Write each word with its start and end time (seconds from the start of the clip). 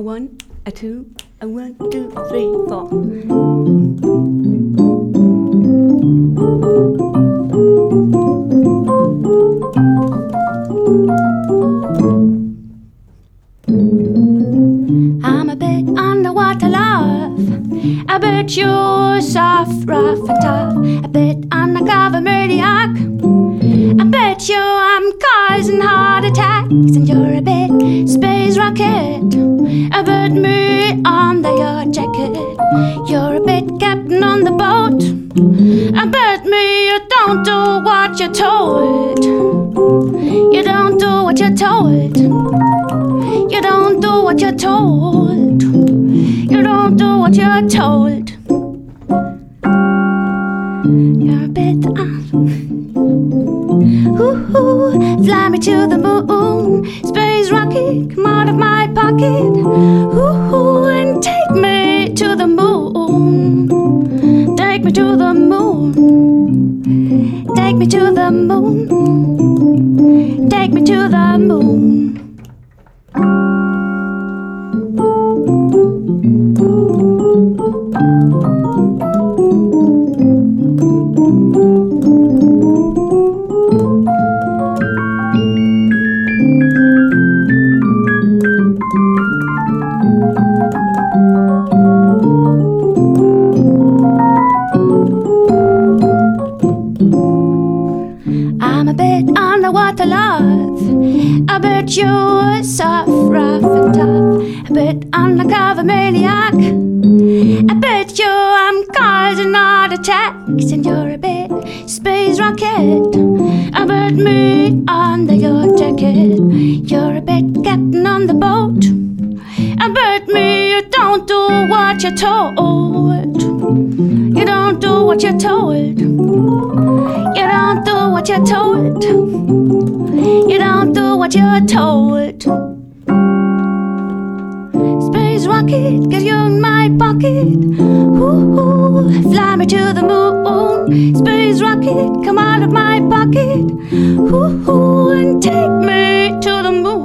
a 0.00 0.02
one, 0.02 0.38
a 0.64 0.72
two, 0.72 1.04
a 1.42 1.46
one, 1.46 1.76
two, 1.90 2.08
three, 2.30 2.48
four. 2.68 2.88
I'm 15.22 15.50
a 15.50 15.56
bit 15.56 15.84
underwater, 15.98 16.70
love. 16.70 17.38
I 18.08 18.16
bet 18.16 18.56
you're 18.56 19.20
soft, 19.20 19.86
rough, 19.86 20.26
and 20.30 20.40
tough. 20.40 20.76
A 21.04 21.08
bit 21.08 21.44
undercover 21.52 22.22
maniac. 22.22 22.88
I 24.00 24.04
bet 24.04 24.48
you 24.48 24.56
I'm 24.56 25.18
causing 25.70 25.80
heart 25.80 26.24
attacks, 26.24 26.96
and 26.96 27.08
you're 27.08 27.34
a 27.34 27.40
bit 27.40 28.08
space 28.08 28.58
rocket. 28.58 29.20
Bet 30.04 30.32
me 30.32 31.00
under 31.04 31.50
your 31.50 31.84
jacket. 31.92 32.34
You're 33.08 33.36
a 33.36 33.40
bit 33.40 33.78
captain 33.78 34.24
on 34.24 34.44
the 34.44 34.50
boat. 34.50 35.02
I 35.96 36.06
bet 36.06 36.44
me 36.46 36.86
you 36.88 37.00
don't 37.08 37.44
do 37.44 37.84
what 37.84 38.18
you're 38.18 38.32
told. 38.32 39.24
You 40.54 40.62
don't 40.62 40.98
do 40.98 41.24
what 41.24 41.38
you're 41.38 41.54
told. 41.54 42.16
You 42.16 43.60
don't 43.60 44.00
do 44.00 44.22
what 44.22 44.40
you're 44.40 44.56
told. 44.56 45.62
You 45.62 46.62
don't 46.62 46.96
do 46.96 47.18
what 47.18 47.34
you're 47.34 47.68
told. 47.68 48.30
You're 51.22 51.44
a 51.44 51.48
bit 51.48 51.86
uh, 51.86 53.09
ooh, 54.20 55.24
fly 55.24 55.48
me 55.48 55.58
to 55.58 55.86
the 55.86 55.98
moon. 55.98 56.84
Space 57.04 57.50
rocket, 57.50 58.14
come 58.14 58.26
out 58.26 58.48
of 58.48 58.56
my 58.56 58.88
pocket. 58.94 59.24
Ooh, 59.24 60.84
and 60.84 61.22
take 61.22 61.50
me 61.52 62.12
to 62.14 62.36
the 62.36 62.46
moon. 62.46 63.68
Take 64.56 64.84
me 64.84 64.92
to 64.92 65.16
the 65.16 65.34
moon. 65.34 65.94
Take 67.54 67.76
me 67.76 67.86
to 67.86 68.12
the 68.12 68.30
moon. 68.30 68.88
Take 70.48 70.72
me 70.72 70.82
to 70.84 71.08
the 71.08 71.38
moon. 71.38 72.19
I'm 98.80 98.88
a 98.88 98.94
bit 98.94 99.36
underwater, 99.36 100.06
love. 100.06 101.50
I 101.50 101.58
bet 101.58 101.94
you're 101.98 102.62
soft, 102.62 103.10
rough, 103.10 103.62
and 103.62 103.92
tough. 103.92 104.70
A 104.70 104.72
bit 104.72 105.06
undercover 105.12 105.84
maniac. 105.84 106.54
I 106.54 107.74
bet 107.74 108.18
you 108.18 108.24
I'm 108.26 108.86
causing 108.86 109.52
heart 109.52 109.92
attacks, 109.92 110.72
and 110.72 110.82
you're 110.82 111.10
a 111.10 111.18
bit 111.18 111.50
space 111.90 112.40
rocket. 112.40 113.04
I 113.74 113.84
bet 113.84 114.14
me 114.14 114.82
under 114.88 115.34
your 115.34 115.76
jacket. 115.76 116.40
You're 116.90 117.16
a 117.16 117.20
bit 117.20 117.62
captain 117.62 118.06
on 118.06 118.28
the 118.28 118.32
boat. 118.32 118.82
I 119.78 119.90
bet 119.92 120.26
me 120.26 120.70
you 120.70 120.80
don't 120.88 121.28
do 121.28 121.48
what 121.68 122.02
you're 122.02 122.16
told. 122.16 123.42
You 124.38 124.46
don't 124.46 124.80
do 124.80 125.04
what 125.04 125.22
you're 125.22 125.38
told 125.38 127.19
what 128.20 128.28
you're 128.28 128.44
told. 128.44 129.02
You 129.02 130.58
don't 130.58 130.92
do 130.92 131.16
what 131.16 131.34
you're 131.34 131.60
told. 131.66 132.42
Space 135.06 135.46
rocket, 135.46 136.10
get 136.10 136.20
you 136.20 136.34
in 136.34 136.60
my 136.60 136.90
pocket. 136.98 137.46
Ooh, 137.80 139.22
fly 139.22 139.56
me 139.56 139.64
to 139.64 139.94
the 139.94 140.02
moon. 140.02 141.14
Space 141.16 141.62
rocket, 141.62 142.22
come 142.22 142.36
out 142.36 142.62
of 142.62 142.70
my 142.70 143.00
pocket. 143.08 143.64
Ooh, 143.90 145.10
and 145.12 145.42
take 145.42 145.70
me 145.70 146.38
to 146.42 146.62
the 146.62 146.72
moon. 146.72 147.00